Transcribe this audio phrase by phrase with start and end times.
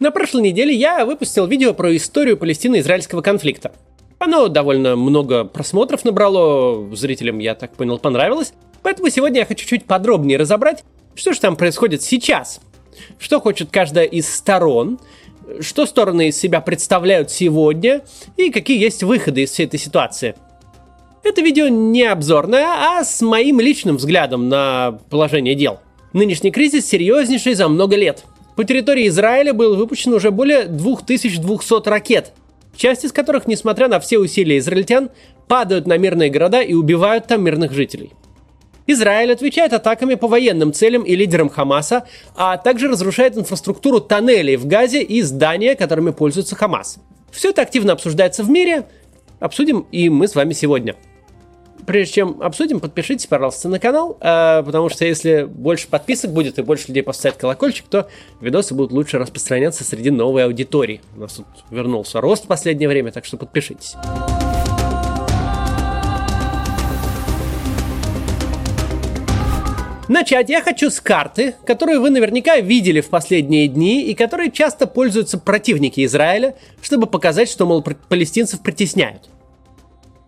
[0.00, 3.72] На прошлой неделе я выпустил видео про историю палестино-израильского конфликта.
[4.18, 8.54] Оно довольно много просмотров набрало, зрителям, я так понял, понравилось.
[8.82, 10.84] Поэтому сегодня я хочу чуть подробнее разобрать,
[11.14, 12.62] что же там происходит сейчас.
[13.18, 14.98] Что хочет каждая из сторон,
[15.60, 18.00] что стороны из себя представляют сегодня
[18.38, 20.34] и какие есть выходы из всей этой ситуации.
[21.22, 25.78] Это видео не обзорное, а с моим личным взглядом на положение дел.
[26.14, 28.24] Нынешний кризис серьезнейший за много лет–
[28.56, 32.32] по территории Израиля было выпущено уже более 2200 ракет,
[32.76, 35.10] часть из которых, несмотря на все усилия израильтян,
[35.48, 38.12] падают на мирные города и убивают там мирных жителей.
[38.86, 44.66] Израиль отвечает атаками по военным целям и лидерам Хамаса, а также разрушает инфраструктуру тоннелей в
[44.66, 46.98] Газе и здания, которыми пользуется Хамас.
[47.30, 48.88] Все это активно обсуждается в мире,
[49.38, 50.96] обсудим и мы с вами сегодня–
[51.86, 56.62] прежде чем обсудим, подпишитесь, пожалуйста, на канал, э, потому что если больше подписок будет и
[56.62, 58.08] больше людей поставят колокольчик, то
[58.40, 61.00] видосы будут лучше распространяться среди новой аудитории.
[61.16, 63.96] У нас тут вернулся рост в последнее время, так что подпишитесь.
[70.10, 74.88] Начать я хочу с карты, которую вы наверняка видели в последние дни и которой часто
[74.88, 79.28] пользуются противники Израиля, чтобы показать, что, мол, палестинцев притесняют.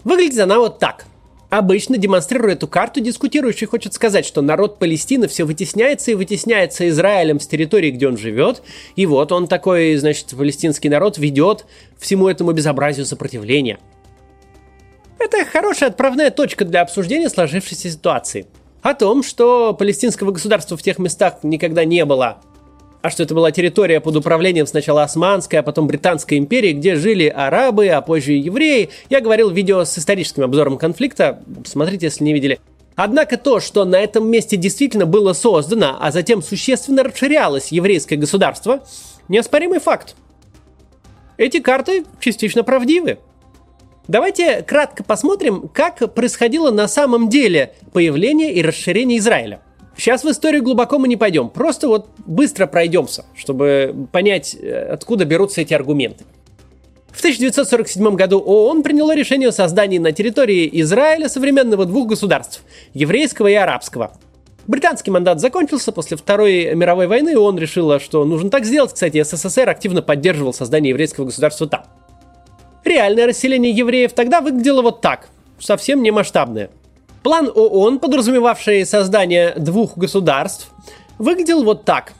[0.04, 1.06] Выглядит она вот так.
[1.52, 7.40] Обычно, демонстрируя эту карту, дискутирующий хочет сказать, что народ Палестины все вытесняется и вытесняется Израилем
[7.40, 8.62] с территории, где он живет,
[8.96, 11.66] и вот он такой, значит, палестинский народ ведет
[11.98, 13.78] всему этому безобразию сопротивления.
[15.18, 18.46] Это хорошая отправная точка для обсуждения сложившейся ситуации.
[18.80, 22.40] О том, что палестинского государства в тех местах никогда не было,
[23.02, 27.26] а что это была территория под управлением сначала Османской, а потом Британской империи, где жили
[27.26, 28.90] арабы, а позже евреи.
[29.10, 32.60] Я говорил видео с историческим обзором конфликта, смотрите, если не видели.
[32.94, 38.84] Однако то, что на этом месте действительно было создано, а затем существенно расширялось еврейское государство,
[39.28, 40.14] неоспоримый факт.
[41.38, 43.18] Эти карты частично правдивы.
[44.06, 49.60] Давайте кратко посмотрим, как происходило на самом деле появление и расширение Израиля–
[49.96, 55.24] Сейчас в историю глубоко мы не пойдем, просто вот быстро пройдемся, чтобы понять, э, откуда
[55.24, 56.24] берутся эти аргументы.
[57.10, 62.62] В 1947 году ООН приняло решение о создании на территории Израиля современного двух государств–
[62.94, 64.12] еврейского и арабского.
[64.66, 68.94] Британский мандат закончился после Второй мировой войны, и ООН решила, что нужно так сделать.
[68.94, 71.82] Кстати, СССР активно поддерживал создание еврейского государства там.
[72.84, 75.28] Реальное расселение евреев тогда выглядело вот так,
[75.58, 76.70] совсем не масштабное–
[77.22, 80.70] План ООН, подразумевавший создание двух государств,
[81.18, 82.14] выглядел вот так.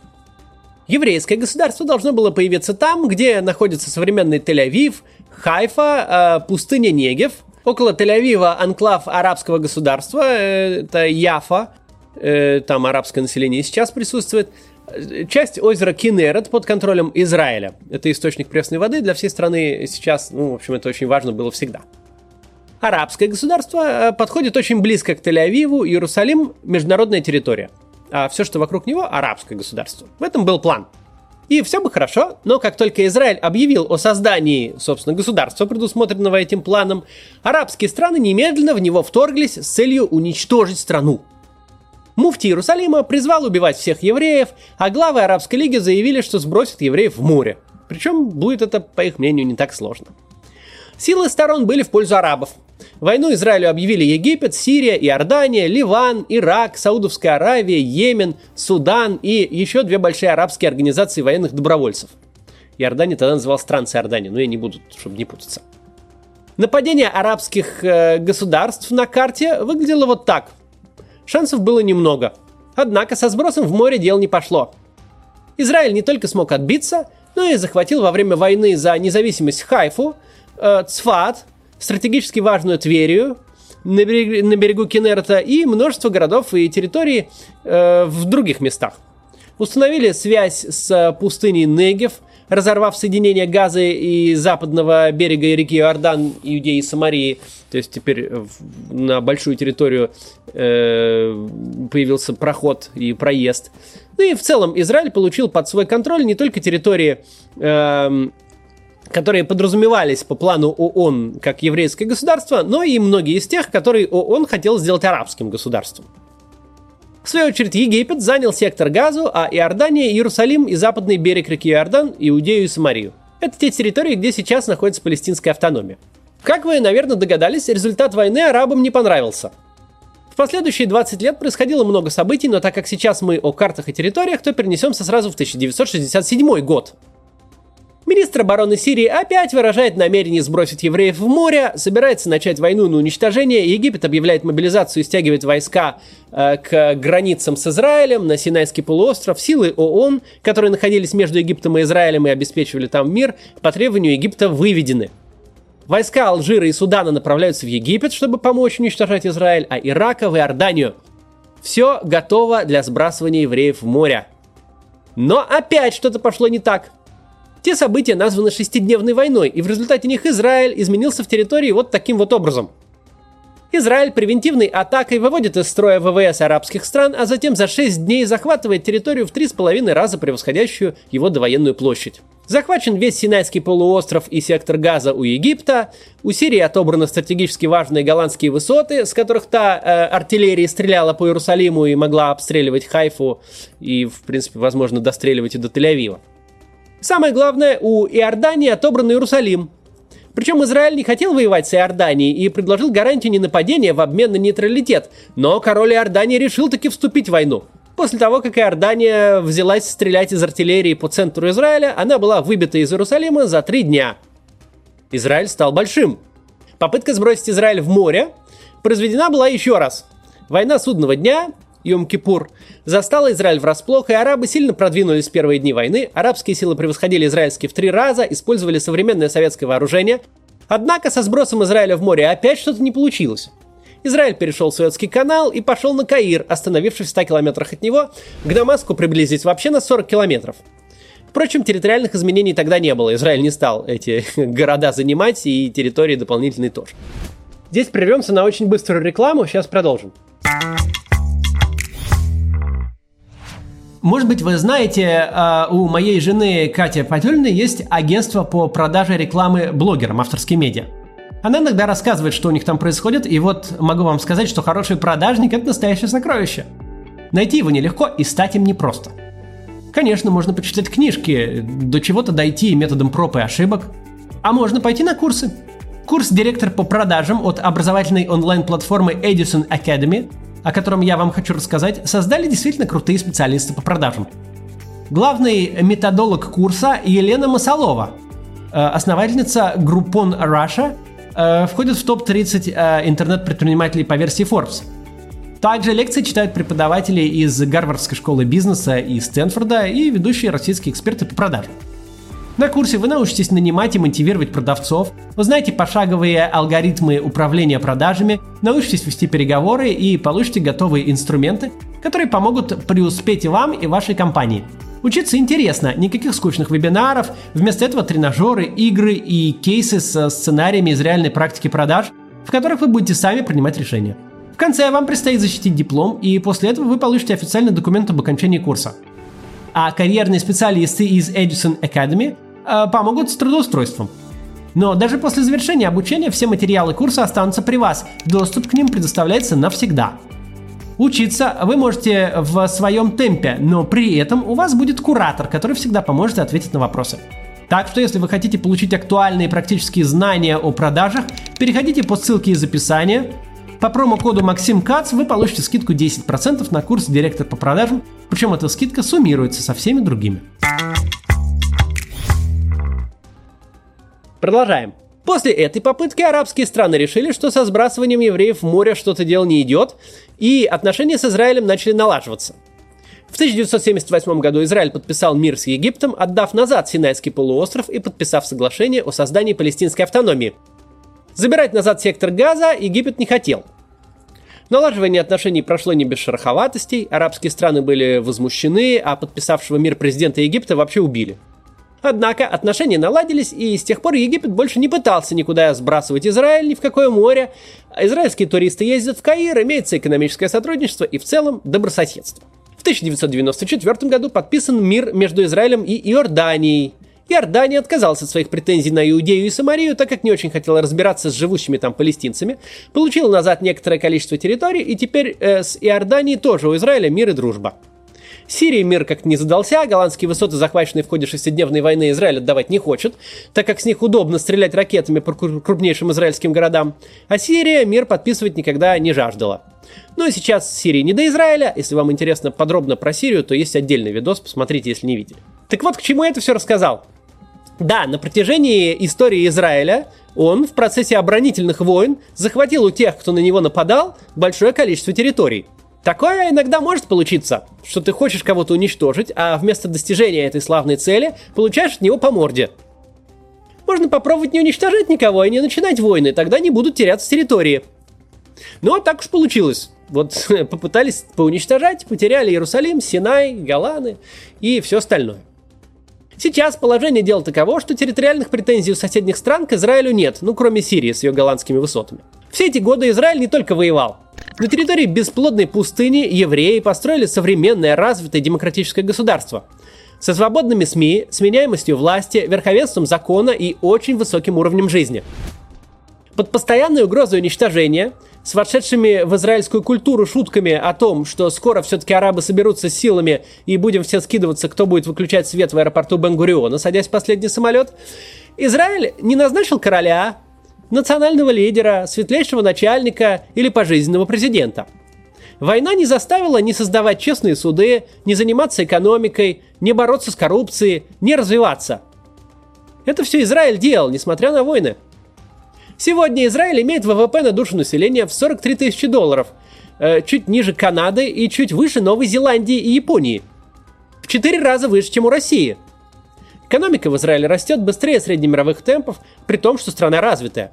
[0.87, 4.97] Еврейское государство должно было появиться там, где находится современный Тель-Авив,
[5.31, 7.33] Хайфа, э, пустыня Негев.
[7.65, 11.71] Около Тель-Авива анклав арабского государства, э, это Яфа,
[12.15, 14.51] э, там арабское население сейчас присутствует.
[15.29, 17.75] Часть озера Кинерет под контролем Израиля.
[17.91, 21.51] Это источник пресной воды для всей страны сейчас, ну, в общем, это очень важно было
[21.51, 21.81] всегда
[22.83, 27.71] арабское государство э, подходит очень близко к Тель-Авиву, Иерусалим– международная территория.
[28.11, 30.09] А все, что вокруг него– арабское государство.
[30.19, 30.89] В этом был план.
[31.49, 36.63] И все бы хорошо, но как только Израиль объявил о создании, собственно, государства, предусмотренного этим
[36.63, 37.05] планом,
[37.43, 41.23] арабские страны немедленно в него вторглись с целью уничтожить страну.
[42.17, 47.23] Муфти Иерусалима призвал убивать всех евреев, а главы Арабской лиги заявили, что сбросят евреев в
[47.23, 47.59] море.
[47.89, 50.09] Причем будет это, по их мнению, не так сложно.
[51.03, 52.51] Силы сторон были в пользу арабов.
[53.01, 59.99] Войну Израилю объявили Египет, Сирия, Иордания, Ливан, Ирак, Саудовская Аравия, Йемен, Судан и еще две
[59.99, 62.11] большие арабские организации военных добровольцев.
[62.79, 65.63] Иордания тогда называлась Трансиордания, но я не буду, чтобы не путаться.
[66.57, 70.51] Нападение арабских э, государств на карте выглядело вот так.
[71.25, 72.35] Шансов было немного.
[72.75, 74.75] Однако со сбросом в море дел не пошло.
[75.57, 80.17] Израиль не только смог отбиться, но и захватил во время войны за независимость Хайфу,
[80.59, 81.45] э, Цфат,
[81.83, 83.37] стратегически важную Тверию
[83.85, 87.29] на, берег, на берегу Кенерта и множество городов и территорий
[87.65, 88.95] э, в других местах.
[89.59, 92.13] Установили связь с пустыней Негев,
[92.49, 97.39] разорвав соединение Газы и западного берега реки Иордан, Иудеи и Самарии.
[97.71, 98.31] То есть теперь
[98.91, 100.11] на большую территорию
[100.53, 101.49] э,
[101.91, 103.71] появился проход и проезд.
[104.19, 107.25] Ну и в целом Израиль получил под свой контроль не только территории
[107.57, 108.29] э,
[109.11, 114.47] которые подразумевались по плану ООН как еврейское государство, но и многие из тех, которые ООН
[114.47, 116.07] хотел сделать арабским государством.
[117.23, 122.15] В свою очередь, Египет занял сектор Газу, а Иордания, Иерусалим и западный берег реки Иордан,
[122.19, 123.13] Иудею и Самарию.
[123.41, 125.99] Это те территории, где сейчас находится палестинская автономия.
[126.43, 129.53] Как вы, наверное, догадались, результат войны арабам не понравился.
[130.33, 133.93] В последующие 20 лет происходило много событий, но так как сейчас мы о картах и
[133.93, 136.95] территориях, то перенесемся сразу в 1967 год–
[138.05, 143.65] Министр обороны Сирии опять выражает намерение сбросить евреев в море, собирается начать войну на уничтожение.
[143.65, 145.99] Египет объявляет мобилизацию и стягивает войска
[146.33, 149.41] э, к границам с Израилем на Синайский полуостров.
[149.41, 154.49] Силы ООН, которые находились между Египтом и Израилем и обеспечивали там мир, по требованию Египта
[154.49, 155.11] выведены.
[155.87, 160.97] Войска Алжира и Судана направляются в Египет, чтобы помочь уничтожать Израиль, а Ирака в Иорданию.
[161.63, 164.27] Все готово для сбрасывания евреев в море.
[165.15, 166.91] Но опять что-то пошло не так–
[167.63, 172.19] те события названы шестидневной войной, и в результате них Израиль изменился в территории вот таким
[172.19, 172.71] вот образом.
[173.75, 178.85] Израиль превентивной атакой выводит из строя ВВС арабских стран, а затем за 6 дней захватывает
[178.85, 182.21] территорию в 3,5 раза превосходящую его довоенную площадь.
[182.47, 185.93] Захвачен весь Синайский полуостров и сектор Газа у Египта.
[186.23, 191.87] У Сирии отобраны стратегически важные голландские высоты, с которых та э, артиллерия стреляла по Иерусалиму
[191.87, 193.41] и могла обстреливать Хайфу
[193.81, 196.19] и, в принципе, возможно, достреливать и до Тель-Авива.
[197.03, 199.71] Самое главное, у Иордании отобран Иерусалим.
[200.35, 205.11] Причем Израиль не хотел воевать с Иорданией и предложил гарантию ненападения в обмен на нейтралитет,
[205.35, 207.65] но король Иордании решил таки вступить в войну.
[207.97, 212.93] После того, как Иордания взялась стрелять из артиллерии по центру Израиля, она была выбита из
[212.93, 214.17] Иерусалима за три дня.
[215.11, 216.21] Израиль стал большим.
[216.79, 218.29] Попытка сбросить Израиль в море
[218.85, 220.07] произведена была еще раз.
[220.49, 221.51] Война судного дня
[221.85, 222.49] Йом-Кипур,
[222.85, 226.11] застала Израиль врасплох, и арабы сильно продвинулись в первые дни войны.
[226.15, 230.21] Арабские силы превосходили израильские в три раза, использовали современное советское вооружение.
[230.69, 233.51] Однако со сбросом Израиля в море опять что-то не получилось.
[234.05, 238.11] Израиль перешел в Суэцкий канал и пошел на Каир, остановившись в 100 километрах от него.
[238.45, 240.57] К Дамаску приблизились вообще на 40 километров.
[241.29, 243.15] Впрочем, территориальных изменений тогда не было.
[243.15, 246.93] Израиль не стал эти города занимать и территории дополнительные тоже.
[247.71, 250.13] Здесь прервемся на очень быструю рекламу, сейчас продолжим.
[254.03, 259.71] Может быть, вы знаете, а, у моей жены Кати Потельной есть агентство по продаже рекламы
[259.73, 260.87] блогерам, авторские медиа.
[261.45, 264.97] Она иногда рассказывает, что у них там происходит, и вот могу вам сказать, что хороший
[264.97, 266.67] продажник– это настоящее сокровище.
[267.31, 269.11] Найти его нелегко и стать им непросто.
[269.93, 273.93] Конечно, можно почитать книжки, до чего-то дойти методом проб и ошибок.
[274.43, 275.53] А можно пойти на курсы.
[276.07, 280.29] Курс «Директор по продажам» от образовательной онлайн-платформы Edison Academy
[280.63, 284.29] о котором я вам хочу рассказать, создали действительно крутые специалисты по продажам.
[285.11, 288.13] Главный методолог курса Елена Масалова,
[288.73, 290.97] э, основательница Groupon Russia,
[291.35, 294.85] э, входит в топ-30 э, интернет-предпринимателей по версии Forbes.
[295.61, 301.35] Также лекции читают преподаватели из Гарвардской школы бизнеса и Стэнфорда и ведущие российские эксперты по
[301.35, 301.73] продажам.
[302.59, 309.27] На курсе вы научитесь нанимать и мотивировать продавцов, узнаете пошаговые алгоритмы управления продажами, научитесь вести
[309.27, 314.65] переговоры и получите готовые инструменты, которые помогут преуспеть и вам, и вашей компании.
[315.03, 321.31] Учиться интересно, никаких скучных вебинаров, вместо этого тренажеры, игры и кейсы со сценариями из реальной
[321.31, 322.09] практики продаж,
[322.45, 324.15] в которых вы будете сами принимать решения.
[324.53, 328.59] В конце вам предстоит защитить диплом, и после этого вы получите официальный документ об окончании
[328.59, 328.95] курса
[329.75, 334.09] а карьерные специалисты из Edison Academy э, помогут с трудоустройством.
[334.75, 338.07] Но даже после завершения обучения все материалы курса останутся при вас.
[338.25, 340.15] Доступ к ним предоставляется навсегда.
[340.99, 346.03] Учиться вы можете в своем темпе, но при этом у вас будет куратор, который всегда
[346.03, 347.19] поможет ответить на вопросы.
[347.69, 351.25] Так что если вы хотите получить актуальные практические знания о продажах,
[351.59, 353.33] переходите по ссылке из описания,
[353.81, 358.67] по промокоду Максим Кац вы получите скидку 10% на курс «Директор по продажам», причем эта
[358.69, 360.41] скидка суммируется со всеми другими.
[364.41, 364.95] Продолжаем.
[365.27, 369.61] После этой попытки арабские страны решили, что со сбрасыванием евреев в море что-то дело не
[369.61, 369.97] идет,
[370.39, 372.55] и отношения с Израилем начали налаживаться.
[373.29, 379.03] В 1978 году Израиль подписал мир с Египтом, отдав назад Синайский полуостров и подписав соглашение
[379.03, 380.55] о создании палестинской автономии.
[381.35, 383.67] Забирать назад сектор газа Египет не хотел.
[384.73, 390.77] Налаживание отношений прошло не без шероховатостей, арабские страны были возмущены, а подписавшего мир президента Египта
[390.77, 391.37] вообще убили.
[392.01, 396.75] Однако отношения наладились, и с тех пор Египет больше не пытался никуда сбрасывать Израиль ни
[396.75, 397.53] в какое море.
[398.01, 402.43] Израильские туристы ездят в Каир, имеется экономическое сотрудничество и в целом добрососедство.
[402.79, 406.95] В 1994 году подписан мир между Израилем и Иорданией–
[407.33, 411.31] Иордания отказалась от своих претензий на Иудею и Самарию, так как не очень хотела разбираться
[411.31, 412.59] с живущими там палестинцами,
[412.93, 417.33] получила назад некоторое количество территорий, и теперь э, с Иорданией тоже у Израиля мир и
[417.33, 417.75] дружба.
[418.47, 422.79] Сирии мир как-то не задался, голландские высоты, захваченные в ходе шестидневной войны, Израиль отдавать не
[422.79, 423.15] хочет,
[423.55, 426.95] так как с них удобно стрелять ракетами по крупнейшим израильским городам,
[427.29, 429.63] а Сирия мир подписывать никогда не жаждала.
[430.17, 433.75] Ну и сейчас Сирии не до Израиля, если вам интересно подробно про Сирию, то есть
[433.77, 435.39] отдельный видос, посмотрите, если не видели.
[435.69, 437.07] Так вот, к чему я это все рассказал.
[437.83, 443.41] Да, на протяжении истории Израиля он в процессе оборонительных войн захватил у тех, кто на
[443.41, 445.67] него нападал, большое количество территорий.
[446.05, 451.35] Такое иногда может получиться, что ты хочешь кого-то уничтожить, а вместо достижения этой славной цели
[451.57, 452.71] получаешь от него по морде.
[453.85, 457.83] Можно попробовать не уничтожать никого и не начинать войны, тогда не будут теряться территории.
[458.81, 459.91] Но так уж получилось.
[460.09, 464.19] Вот попытались поуничтожать, потеряли Иерусалим, Синай, Голаны
[464.61, 465.41] и все остальное.
[466.43, 470.83] Сейчас положение дел таково, что территориальных претензий у соседних стран к Израилю нет, ну кроме
[470.83, 472.21] Сирии с ее голландскими высотами.
[472.51, 474.17] Все эти годы Израиль не только воевал.
[474.59, 479.67] На территории бесплодной пустыни евреи построили современное, развитое демократическое государство
[480.19, 485.23] со свободными СМИ, сменяемостью власти, верховенством закона и очень высоким уровнем жизни.
[486.35, 492.13] Под постоянной угрозой уничтожения– с вошедшими в израильскую культуру шутками о том, что скоро все-таки
[492.13, 497.09] арабы соберутся силами и будем все скидываться, кто будет выключать свет в аэропорту Бенгуриона, садясь
[497.09, 497.93] в последний самолет,
[498.57, 500.39] Израиль не назначил короля,
[500.91, 504.87] национального лидера, светлейшего начальника или пожизненного президента.
[505.59, 511.35] Война не заставила ни создавать честные суды, ни заниматься экономикой, ни бороться с коррупцией, ни
[511.35, 512.03] развиваться.
[513.05, 514.97] Это все Израиль делал, несмотря на войны.
[516.05, 519.53] Сегодня Израиль имеет ВВП на душу населения в 43 тысячи долларов,
[520.01, 523.41] э, чуть ниже Канады и чуть выше Новой Зеландии и Японии.
[524.21, 525.77] В 4 раза выше, чем у России.
[526.67, 530.73] Экономика в Израиле растет быстрее среднемировых темпов, при том, что страна развитая.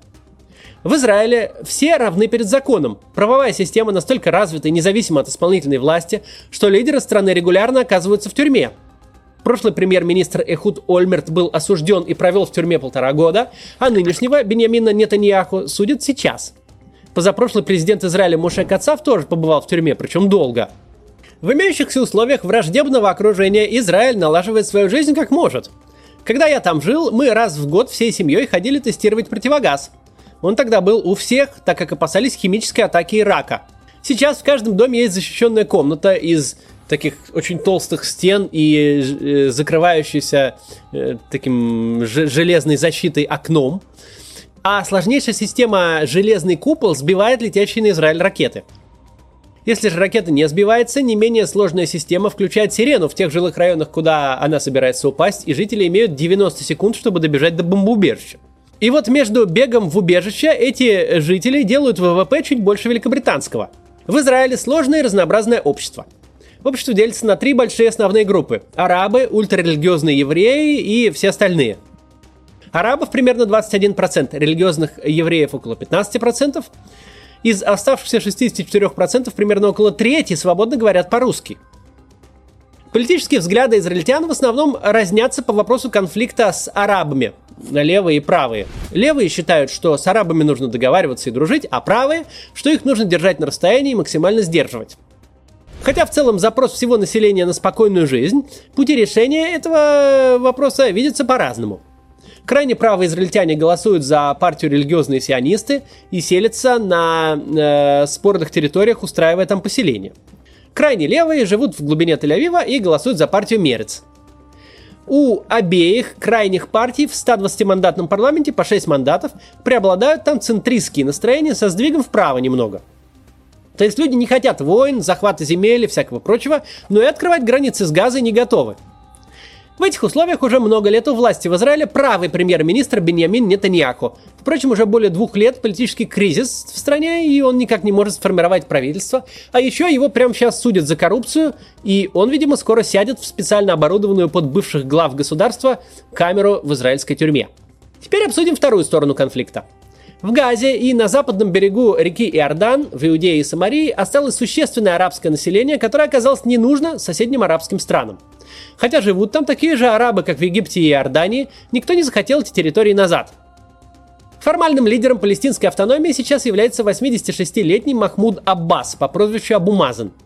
[0.83, 2.97] В Израиле все равны перед законом.
[3.13, 8.33] Правовая система настолько развита и независима от исполнительной власти, что лидеры страны регулярно оказываются в
[8.33, 8.71] тюрьме–
[9.43, 14.93] Прошлый премьер-министр Эхуд Ольмерт был осужден и провел в тюрьме полтора года, а нынешнего Беньямина
[14.93, 16.53] Нетаньяху судят сейчас.
[17.13, 20.69] Позапрошлый президент Израиля Муше Кацав тоже побывал в тюрьме, причем долго.
[21.41, 25.71] В имеющихся условиях враждебного окружения Израиль налаживает свою жизнь как может.
[26.25, 29.91] Когда я там жил, мы раз в год всей семьей ходили тестировать противогаз.
[30.41, 33.63] Он тогда был у всех, так как опасались химической атаки Ирака.
[34.01, 36.57] Сейчас в каждом доме есть защищенная комната из
[36.89, 40.55] таких очень толстых стен и э, закрывающейся
[40.91, 43.81] э, таким железной защитой окном.
[44.63, 48.63] А сложнейшая система железный купол сбивает летящие на Израиль ракеты.
[49.65, 53.91] Если же ракета не сбивается, не менее сложная система включает сирену в тех жилых районах,
[53.91, 58.39] куда она собирается упасть, и жители имеют 90 секунд, чтобы добежать до бомбоубежища.
[58.79, 63.69] И вот между бегом в убежище эти жители делают ВВП чуть больше великобританского.
[64.07, 66.07] В Израиле сложное и разнообразное общество–
[66.63, 68.63] Общество делится на три большие основные группы.
[68.75, 71.77] Арабы, ультрарелигиозные евреи и все остальные.
[72.71, 76.63] Арабов примерно 21%, религиозных евреев около 15%.
[77.43, 81.57] Из оставшихся 64% примерно около трети свободно говорят по-русски.
[82.91, 87.33] Политические взгляды израильтян в основном разнятся по вопросу конфликта с арабами,
[87.71, 88.67] левые и правые.
[88.91, 93.39] Левые считают, что с арабами нужно договариваться и дружить, а правые, что их нужно держать
[93.39, 94.97] на расстоянии и максимально сдерживать.
[95.81, 98.45] Хотя в целом запрос всего населения на спокойную жизнь,
[98.75, 101.81] пути решения этого вопроса видятся по-разному.
[102.45, 109.45] Крайне правые израильтяне голосуют за партию религиозные сионисты и селятся на э, спорных территориях, устраивая
[109.45, 110.13] там поселение.
[110.73, 114.03] Крайне левые живут в глубине Тель-Авива и голосуют за партию Мерец.
[115.05, 119.31] У обеих крайних партий в 120-мандатном парламенте по 6 мандатов
[119.63, 122.81] преобладают там центристские настроения со сдвигом вправо немного–
[123.79, 127.85] то есть люди не хотят войн, захвата земель и всякого прочего, но и открывать границы
[127.85, 128.75] с газой не готовы.
[129.77, 134.17] В этих условиях уже много лет у власти в Израиле правый премьер-министр Беньямин Нетаньяху.
[134.37, 138.65] Впрочем, уже более двух лет политический кризис в стране, и он никак не может сформировать
[138.65, 139.23] правительство.
[139.53, 141.53] А еще его прямо сейчас судят за коррупцию,
[141.85, 145.79] и он, видимо, скоро сядет в специально оборудованную под бывших глав государства
[146.13, 147.47] камеру в израильской тюрьме.
[148.01, 149.63] Теперь обсудим вторую сторону конфликта.
[150.21, 155.31] В Газе и на западном берегу реки Иордан, в Иудее и Самарии, осталось существенное арабское
[155.31, 158.19] население, которое оказалось не нужно соседним арабским странам.
[158.75, 162.51] Хотя живут там такие же арабы, как в Египте и Иордании, никто не захотел эти
[162.51, 163.31] территории назад.
[164.41, 170.11] Формальным лидером палестинской автономии сейчас является 86-летний Махмуд Аббас по прозвищу Абумазан–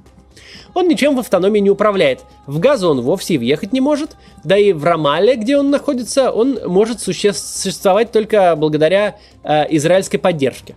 [0.73, 2.21] он ничем в автономии не управляет.
[2.47, 6.59] В Газу он вовсе въехать не может, да и в Рамале, где он находится, он
[6.65, 10.75] может существовать только благодаря э, израильской поддержке.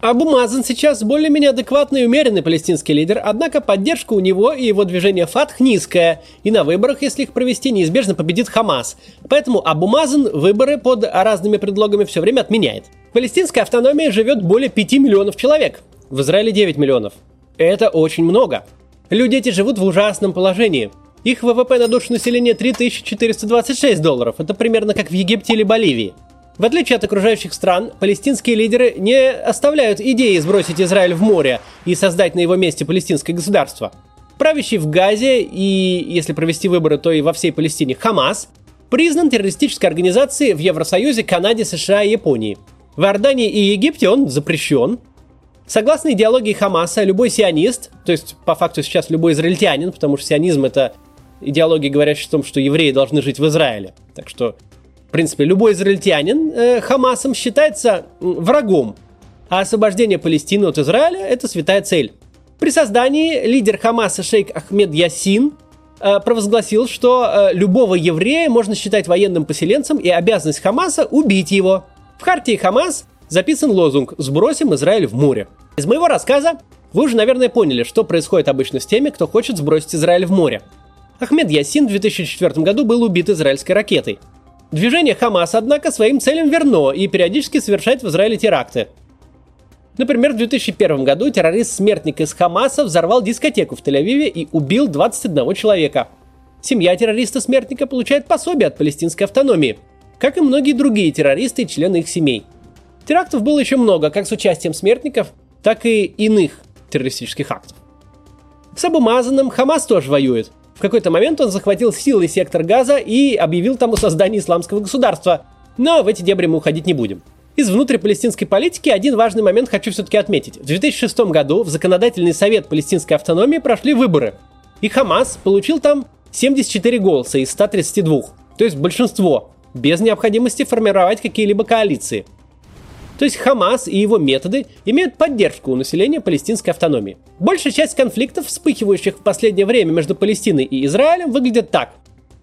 [0.00, 4.84] Абу Мазан сейчас более-менее адекватный и умеренный палестинский лидер, однако поддержка у него и его
[4.84, 8.96] движения ФАТХ низкая, и на выборах, если их провести, неизбежно победит Хамас.
[9.28, 12.84] Поэтому Абу Мазан выборы под разными предлогами все время отменяет.
[13.10, 17.12] В палестинской автономии живет более 5 миллионов человек, в Израиле 9 миллионов.
[17.58, 18.64] Это очень много.
[19.10, 20.92] Люди эти живут в ужасном положении.
[21.24, 24.36] Их ВВП на душу населения 3426 долларов.
[24.38, 26.14] Это примерно как в Египте или Боливии.
[26.58, 31.96] В отличие от окружающих стран, палестинские лидеры не оставляют идеи сбросить Израиль в море и
[31.96, 33.90] создать на его месте палестинское государство.
[34.38, 38.48] Правящий в Газе и, если провести выборы, то и во всей Палестине Хамас
[38.90, 42.58] признан террористической организацией в Евросоюзе, Канаде, США и Японии.
[42.94, 45.00] В Иордании и Египте он запрещен.
[45.70, 50.64] Согласно идеологии Хамаса, любой сионист, то есть по факту сейчас любой израильтянин, потому что сионизм
[50.64, 50.94] это
[51.40, 53.94] идеология, говорящая о том, что евреи должны жить в Израиле.
[54.16, 54.56] Так что,
[55.06, 58.96] в принципе, любой израильтянин э, Хамасом считается врагом,
[59.48, 62.14] а освобождение Палестины от Израиля– это святая цель.
[62.58, 65.52] При создании лидер Хамаса шейх Ахмед Ясин
[66.00, 71.84] э, провозгласил, что э, любого еврея можно считать военным поселенцем и обязанность Хамаса убить его.
[72.18, 75.48] В хартии Хамас записан лозунг «Сбросим Израиль в море».
[75.78, 76.58] Из моего рассказа
[76.92, 80.60] вы уже, наверное, поняли, что происходит обычно с теми, кто хочет сбросить Израиль в море–
[81.20, 84.18] Ахмед Ясин в 2004 году был убит израильской ракетой.
[84.72, 88.88] Движение Хамас, однако, своим целям верно и периодически совершает в Израиле теракты.
[89.98, 96.08] Например, в 2001 году террорист-смертник из Хамаса взорвал дискотеку в Тель-Авиве и убил 21 человека.
[96.62, 99.78] Семья террориста-смертника получает пособие от палестинской автономии,
[100.18, 102.44] как и многие другие террористы и члены их семей.
[103.06, 107.76] Терактов было еще много, как с участием смертников, так и иных террористических актов.
[108.76, 113.76] С Абумазаном Хамас тоже воюет– в какой-то момент он захватил силой сектор газа и объявил
[113.76, 115.44] там о создании исламского государства.
[115.76, 117.22] Но в эти дебри мы уходить не будем.
[117.54, 120.56] Из внутрипалестинской политики один важный момент хочу все-таки отметить.
[120.56, 124.36] В 2006 году в Законодательный совет палестинской автономии прошли выборы.
[124.80, 128.22] И Хамас получил там 74 голоса из 132.
[128.56, 132.24] То есть большинство, без необходимости формировать какие-либо коалиции–
[133.20, 137.18] то есть Хамас и его методы имеют поддержку у населения палестинской автономии.
[137.38, 141.90] Большая часть конфликтов, вспыхивающих в последнее время между Палестиной и Израилем, выглядит так.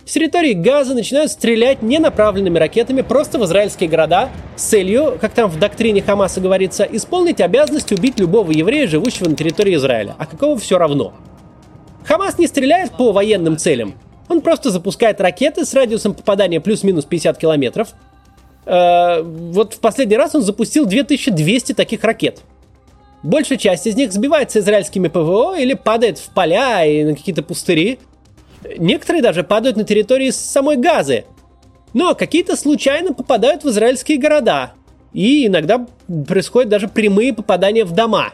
[0.06, 5.50] С территории Газа начинают стрелять ненаправленными ракетами просто в израильские города с целью, как там
[5.50, 10.60] в доктрине Хамаса говорится, исполнить обязанность убить любого еврея, живущего на территории Израиля, а какого
[10.60, 11.16] все равно.
[12.04, 13.96] Хамас не стреляет по военным целям,
[14.30, 17.90] он просто запускает ракеты с радиусом попадания плюс-минус 50 километров,
[18.68, 22.42] Э, вот в последний раз он запустил 2200 таких ракет.
[23.24, 28.00] Большая часть из них сбивается израильскими ПВО или падает в поля и на какие-то пустыри.
[28.78, 31.24] Некоторые даже падают на территории самой Газы.
[31.94, 34.74] Но какие-то случайно попадают в израильские города.
[35.14, 35.88] И иногда
[36.28, 38.34] происходят даже прямые попадания в дома.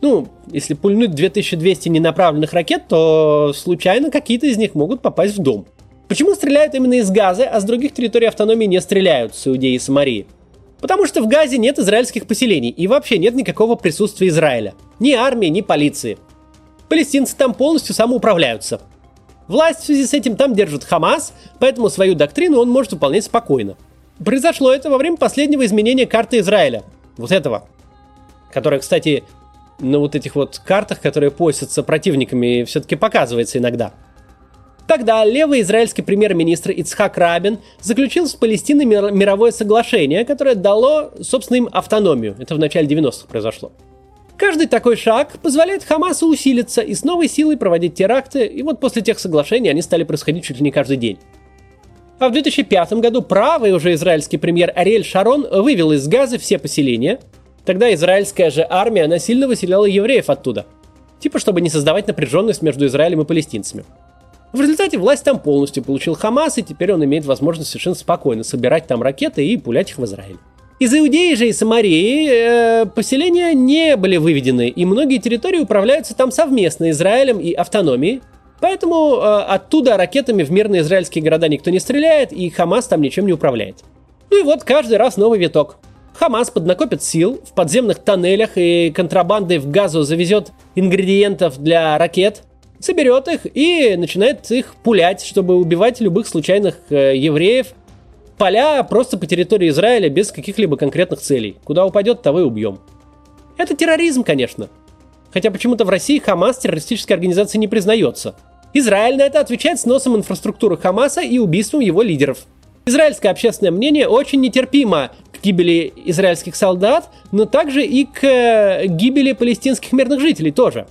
[0.00, 5.66] Ну, если пульнуть 2200 ненаправленных ракет, то случайно какие-то из них могут попасть в дом.
[6.14, 9.80] Почему стреляют именно из Газы, а с других территорий автономии не стреляют с Иудеи и
[9.80, 10.28] Самарии?
[10.80, 14.74] Потому что в Газе нет израильских поселений и вообще нет никакого присутствия Израиля.
[15.00, 16.16] Ни армии, ни полиции.
[16.88, 18.80] Палестинцы там полностью самоуправляются.
[19.48, 23.76] Власть в связи с этим там держит Хамас, поэтому свою доктрину он может выполнять спокойно.
[24.24, 26.84] Произошло это во время последнего изменения карты Израиля.
[27.16, 27.66] Вот этого.
[28.52, 29.24] Которая, кстати,
[29.80, 33.92] на вот этих вот картах, которые постятся противниками, все-таки показывается иногда–
[34.86, 41.68] Тогда левый израильский премьер-министр Ицхак Рабин заключил с Палестиной мировое соглашение, которое дало, собственно, им
[41.72, 42.36] автономию.
[42.38, 43.72] Это в начале 90-х произошло.
[44.36, 49.00] Каждый такой шаг позволяет Хамасу усилиться и с новой силой проводить теракты, и вот после
[49.00, 51.18] тех соглашений они стали происходить чуть ли не каждый день.
[52.18, 57.20] А в 2005 году правый уже израильский премьер Ариэль Шарон вывел из Газы все поселения.
[57.64, 60.66] Тогда израильская же армия насильно выселяла евреев оттуда.
[61.20, 63.84] Типа, чтобы не создавать напряженность между Израилем и палестинцами.
[64.54, 68.86] В результате власть там полностью получил Хамас, и теперь он имеет возможность совершенно спокойно собирать
[68.86, 70.36] там ракеты и пулять их в Израиль.
[70.78, 76.30] Из Иудеи же и Самарии э, поселения не были выведены, и многие территории управляются там
[76.30, 78.22] совместно Израилем и автономией.
[78.60, 83.26] Поэтому э, оттуда ракетами в мирные израильские города никто не стреляет, и Хамас там ничем
[83.26, 83.78] не управляет.
[84.30, 85.78] Ну и вот каждый раз новый виток.
[86.14, 92.44] Хамас поднакопит сил в подземных тоннелях и контрабандой в газу завезет ингредиентов для ракет–
[92.80, 97.68] соберет их и начинает их пулять, чтобы убивать любых случайных э, евреев.
[98.36, 101.56] Поля просто по территории Израиля без каких-либо конкретных целей.
[101.64, 102.80] Куда упадет, того и убьем.
[103.56, 104.68] Это терроризм, конечно.
[105.32, 108.34] Хотя почему-то в России Хамас террористической организацией не признается.
[108.72, 112.38] Израиль на это отвечает сносом инфраструктуры Хамаса и убийством его лидеров.
[112.86, 119.32] Израильское общественное мнение очень нетерпимо к гибели израильских солдат, но также и к э, гибели
[119.32, 120.86] палестинских мирных жителей тоже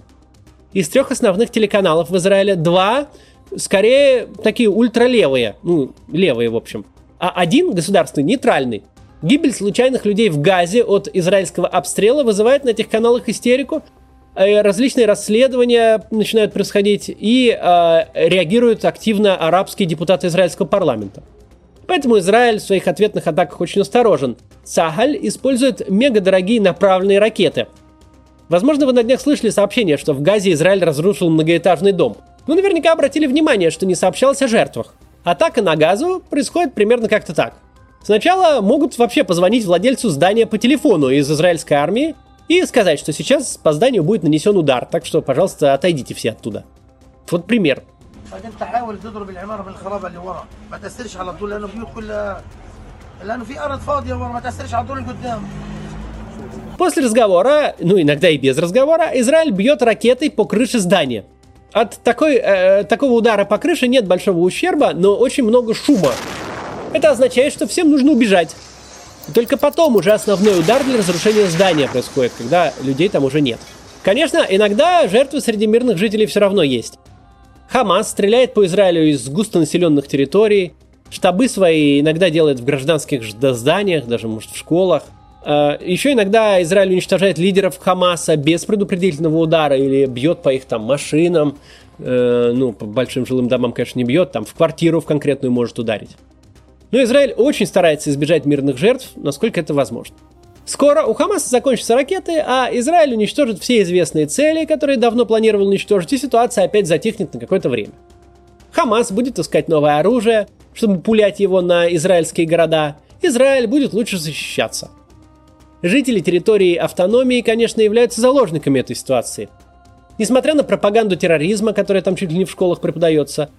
[0.74, 3.08] из трех основных телеканалов в Израиле два
[3.56, 6.86] скорее такие ультралевые, ну, левые, в общем.
[7.20, 8.84] А один государственный, нейтральный.
[9.22, 13.82] Гибель случайных людей в Газе от израильского обстрела вызывает на этих каналах истерику.
[14.36, 21.24] э, различные расследования начинают происходить и э, реагируют активно арабские депутаты израильского парламента.
[21.88, 24.38] Поэтому Израиль в своих ответных атаках очень осторожен.
[24.64, 27.68] Сахаль использует мегадорогие направленные ракеты.
[28.54, 32.18] Возможно, вы на днях слышали сообщение, что в Газе Израиль разрушил многоэтажный дом.
[32.46, 34.94] Но наверняка обратили внимание, что не сообщалось о жертвах.
[35.24, 37.56] Атака на Газу происходит примерно как-то так.
[38.04, 42.14] Сначала могут вообще позвонить владельцу здания по телефону из израильской армии
[42.48, 46.64] и сказать, что сейчас по зданию будет нанесен удар, так что, пожалуйста, отойдите все оттуда.
[47.32, 47.82] Вот пример.
[56.78, 61.26] После разговора, ну иногда и без разговора, Израиль бьет ракетой по крыше здания.
[61.72, 66.14] От такой, э, такого удара по крыше нет большого ущерба, но очень много шума.
[66.94, 68.56] Это означает, что всем нужно убежать.
[69.28, 73.60] И только потом уже основной удар для разрушения здания происходит, когда людей там уже нет.
[74.04, 77.00] Конечно, иногда жертвы среди мирных жителей все равно есть.
[77.70, 80.74] Хамас стреляет по Израилю из густонаселенных территорий,
[81.10, 85.04] штабы свои иногда делает в гражданских зданиях, даже, может, в школах.
[85.46, 90.84] А, Еще иногда Израиль уничтожает лидеров Хамаса без предупредительного удара или бьет по их там
[90.84, 91.58] машинам,
[92.00, 95.78] э, ну, по большим жилым домам, конечно, не бьет, там в квартиру в конкретную может
[95.80, 96.12] ударить.
[96.92, 100.16] Но Израиль очень старается избежать мирных жертв, насколько это возможно.
[100.66, 106.14] Скоро у Хамаса закончатся ракеты, а Израиль уничтожит все известные цели, которые давно планировал уничтожить,
[106.14, 107.92] и ситуация опять затихнет на какое-то время.
[108.72, 112.96] Хамас будет искать новое оружие, чтобы пулять его на израильские города.
[113.22, 114.90] Израиль будет лучше защищаться.
[115.84, 119.50] Жители территории автономии, конечно, являются заложниками этой ситуации.
[120.18, 123.50] Несмотря на пропаганду терроризма, которая там чуть ли не в школах преподается,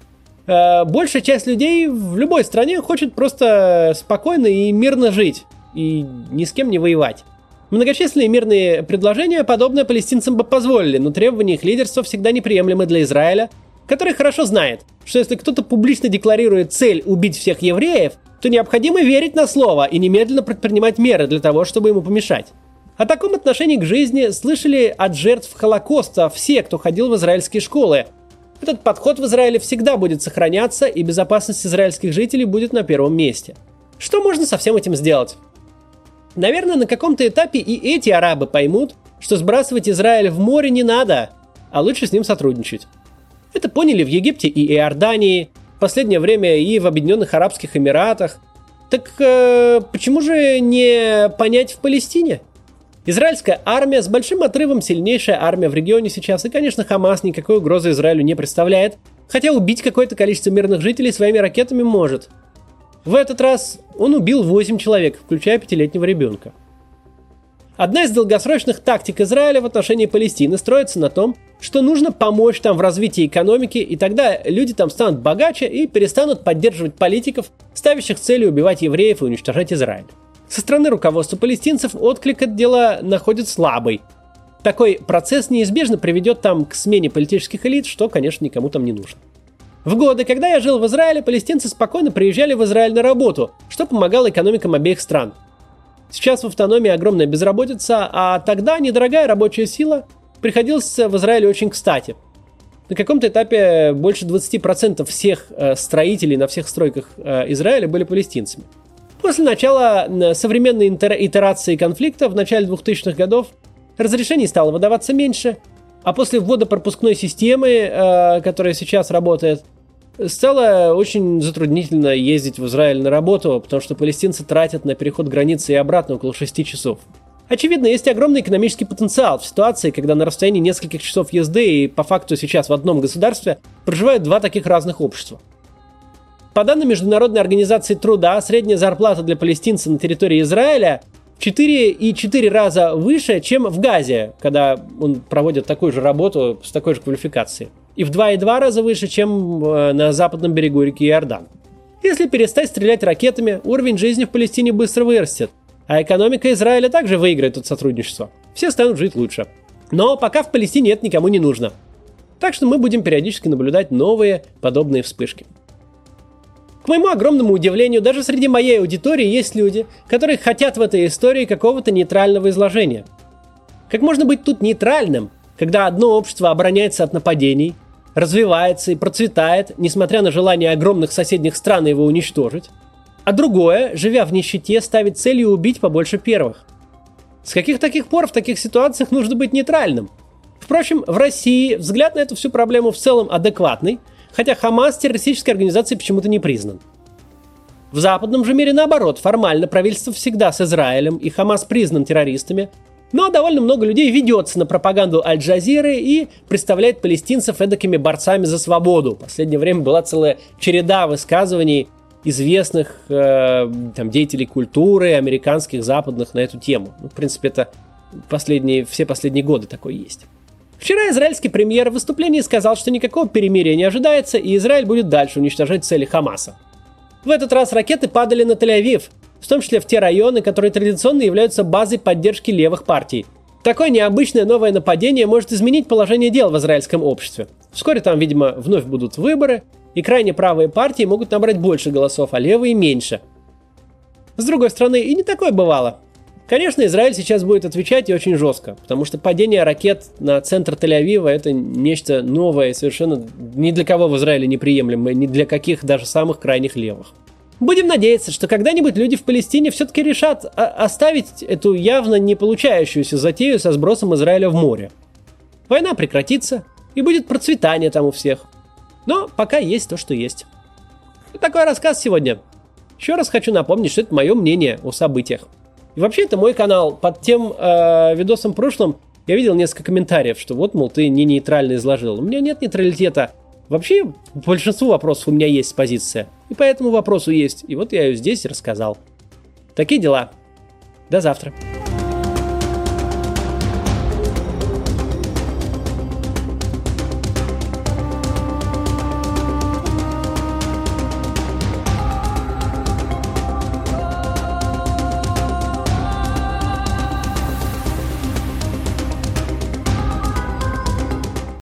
[0.46, 6.44] э, большая часть людей в любой стране хочет просто спокойно и мирно жить и ни
[6.44, 7.24] с кем не воевать.
[7.70, 13.50] Многочисленные мирные предложения подобное палестинцам бы позволили, но требования их лидерства всегда неприемлемы для Израиля,
[13.86, 19.34] который хорошо знает, что если кто-то публично декларирует цель убить всех евреев, то необходимо верить
[19.34, 22.48] на слово и немедленно предпринимать меры для того, чтобы ему помешать.
[22.98, 28.04] О таком отношении к жизни слышали от жертв Холокоста все, кто ходил в израильские школы.
[28.60, 33.56] Этот подход в Израиле всегда будет сохраняться, и безопасность израильских жителей будет на первом месте.
[33.96, 35.36] Что можно со всем этим сделать?
[36.36, 41.30] Наверное, на каком-то этапе и эти арабы поймут, что сбрасывать Израиль в море не надо,
[41.70, 42.88] а лучше с ним сотрудничать.
[43.54, 48.38] Это поняли в Египте и Иордании, в последнее время и в Объединенных Арабских Эмиратах.
[48.90, 52.40] Так э, почему же не понять в Палестине?
[53.06, 57.90] Израильская армия с большим отрывом сильнейшая армия в регионе сейчас, и, конечно, Хамас никакой угрозы
[57.90, 58.96] Израилю не представляет,
[59.28, 62.28] хотя убить какое-то количество мирных жителей своими ракетами может–
[63.04, 66.52] в этот раз он убил 8 человек, включая пятилетнего ребенка.
[67.76, 72.76] Одна из долгосрочных тактик Израиля в отношении Палестины строится на том, что нужно помочь там
[72.76, 78.48] в развитии экономики, и тогда люди там станут богаче и перестанут поддерживать политиков, ставящих целью
[78.48, 80.04] убивать евреев и уничтожать Израиль.
[80.48, 84.02] Со стороны руководства палестинцев отклик от дела находит слабый.
[84.62, 89.18] Такой процесс неизбежно приведет там к смене политических элит, что, конечно, никому там не нужно.
[89.84, 93.84] В годы, когда я жил в Израиле, палестинцы спокойно приезжали в Израиль на работу, что
[93.84, 95.34] помогало экономикам обеих стран.
[96.10, 100.06] Сейчас в автономии огромная безработица, а тогда недорогая рабочая сила
[100.44, 102.16] приходилась в Израиле очень кстати.
[102.90, 108.66] На каком-то этапе больше 20% всех э, строителей на всех стройках э, Израиля были палестинцами.
[109.22, 113.46] После начала современной итерации конфликта в начале 2000-х годов
[113.96, 115.56] разрешений стало выдаваться меньше,
[116.02, 119.64] а после ввода пропускной системы, э, которая сейчас работает,
[120.28, 125.72] Стало очень затруднительно ездить в Израиль на работу, потому что палестинцы тратят на переход границы
[125.72, 127.00] и обратно около 6 часов.
[127.48, 132.02] Очевидно, есть огромный экономический потенциал в ситуации, когда на расстоянии нескольких часов езды и по
[132.02, 135.40] факту сейчас в одном государстве проживают два таких разных общества.
[136.54, 141.02] По данным Международной организации труда, средняя зарплата для палестинца на территории Израиля
[141.36, 146.94] в 4,4 раза выше, чем в Газе, когда он проводит такую же работу с такой
[146.94, 151.48] же квалификацией и в 2,2 раза выше, чем э, на западном берегу реки Иордан.
[152.02, 155.50] Если перестать стрелять ракетами, уровень жизни в Палестине быстро вырастет,
[155.86, 158.30] а экономика Израиля также выиграет от сотрудничества.
[158.54, 159.46] Все станут жить лучше.
[159.90, 161.72] Но пока в Палестине это никому не нужно.
[162.40, 165.46] Так что мы будем периодически наблюдать новые подобные вспышки.
[166.84, 171.46] К моему огромному удивлению, даже среди моей аудитории есть люди, которые хотят в этой истории
[171.46, 173.06] какого-то нейтрального изложения.
[173.90, 177.74] Как можно быть тут нейтральным, когда одно общество обороняется от нападений,
[178.14, 182.70] развивается и процветает, несмотря на желание огромных соседних стран его уничтожить,
[183.24, 186.64] а другое, живя в нищете, ставит целью убить побольше первых.
[187.42, 190.10] С каких таких пор в таких ситуациях нужно быть нейтральным?
[190.60, 194.00] Впрочем, в России взгляд на эту всю проблему в целом адекватный,
[194.32, 196.80] хотя Хамас террористической организацией почему-то не признан.
[197.92, 202.70] В западном же мире наоборот, формально правительство всегда с Израилем, и Хамас признан террористами,
[203.12, 209.12] но довольно много людей ведется на пропаганду Аль-Джазиры и представляет палестинцев эдакими борцами за свободу.
[209.12, 211.88] В последнее время была целая череда высказываний
[212.24, 216.94] известных э, там, деятелей культуры, американских, западных на эту тему.
[217.00, 217.68] Ну, в принципе, это
[218.28, 220.26] последние, все последние годы такое есть.
[220.78, 225.40] Вчера израильский премьер в выступлении сказал, что никакого перемирия не ожидается, и Израиль будет дальше
[225.40, 226.56] уничтожать цели Хамаса.
[227.24, 229.04] В этот раз ракеты падали на Тель-Авив,
[229.40, 233.24] в том числе в те районы, которые традиционно являются базой поддержки левых партий.
[233.62, 237.48] Такое необычное новое нападение может изменить положение дел в израильском обществе.
[237.72, 239.62] Вскоре там, видимо, вновь будут выборы,
[239.94, 243.20] и крайне правые партии могут набрать больше голосов, а левые меньше.
[244.36, 246.00] С другой стороны, и не такое бывало.
[246.46, 251.28] Конечно, Израиль сейчас будет отвечать и очень жестко, потому что падение ракет на центр Тель-Авива
[251.28, 256.04] это нечто новое и совершенно ни для кого в Израиле неприемлемое, ни для каких даже
[256.04, 257.14] самых крайних левых.
[257.60, 263.58] Будем надеяться, что когда-нибудь люди в Палестине все-таки решат оставить эту явно не получающуюся затею
[263.58, 264.90] со сбросом Израиля в море.
[265.68, 268.44] Война прекратится, и будет процветание там у всех.
[269.06, 270.46] Но пока есть то, что есть.
[271.40, 272.38] Такой рассказ сегодня.
[272.98, 275.42] Еще раз хочу напомнить, что это мое мнение о событиях.
[275.94, 276.96] И вообще это мой канал.
[276.96, 281.74] Под тем э, видосом прошлым я видел несколько комментариев, что вот, мол, ты не нейтрально
[281.74, 282.18] изложил.
[282.18, 283.32] У меня нет нейтралитета.
[283.68, 286.28] Вообще, большинству вопросов у меня есть позиция.
[286.50, 287.64] И по этому вопросу есть.
[287.66, 288.98] И вот я ее здесь рассказал.
[289.74, 290.30] Такие дела.
[291.10, 291.52] До завтра.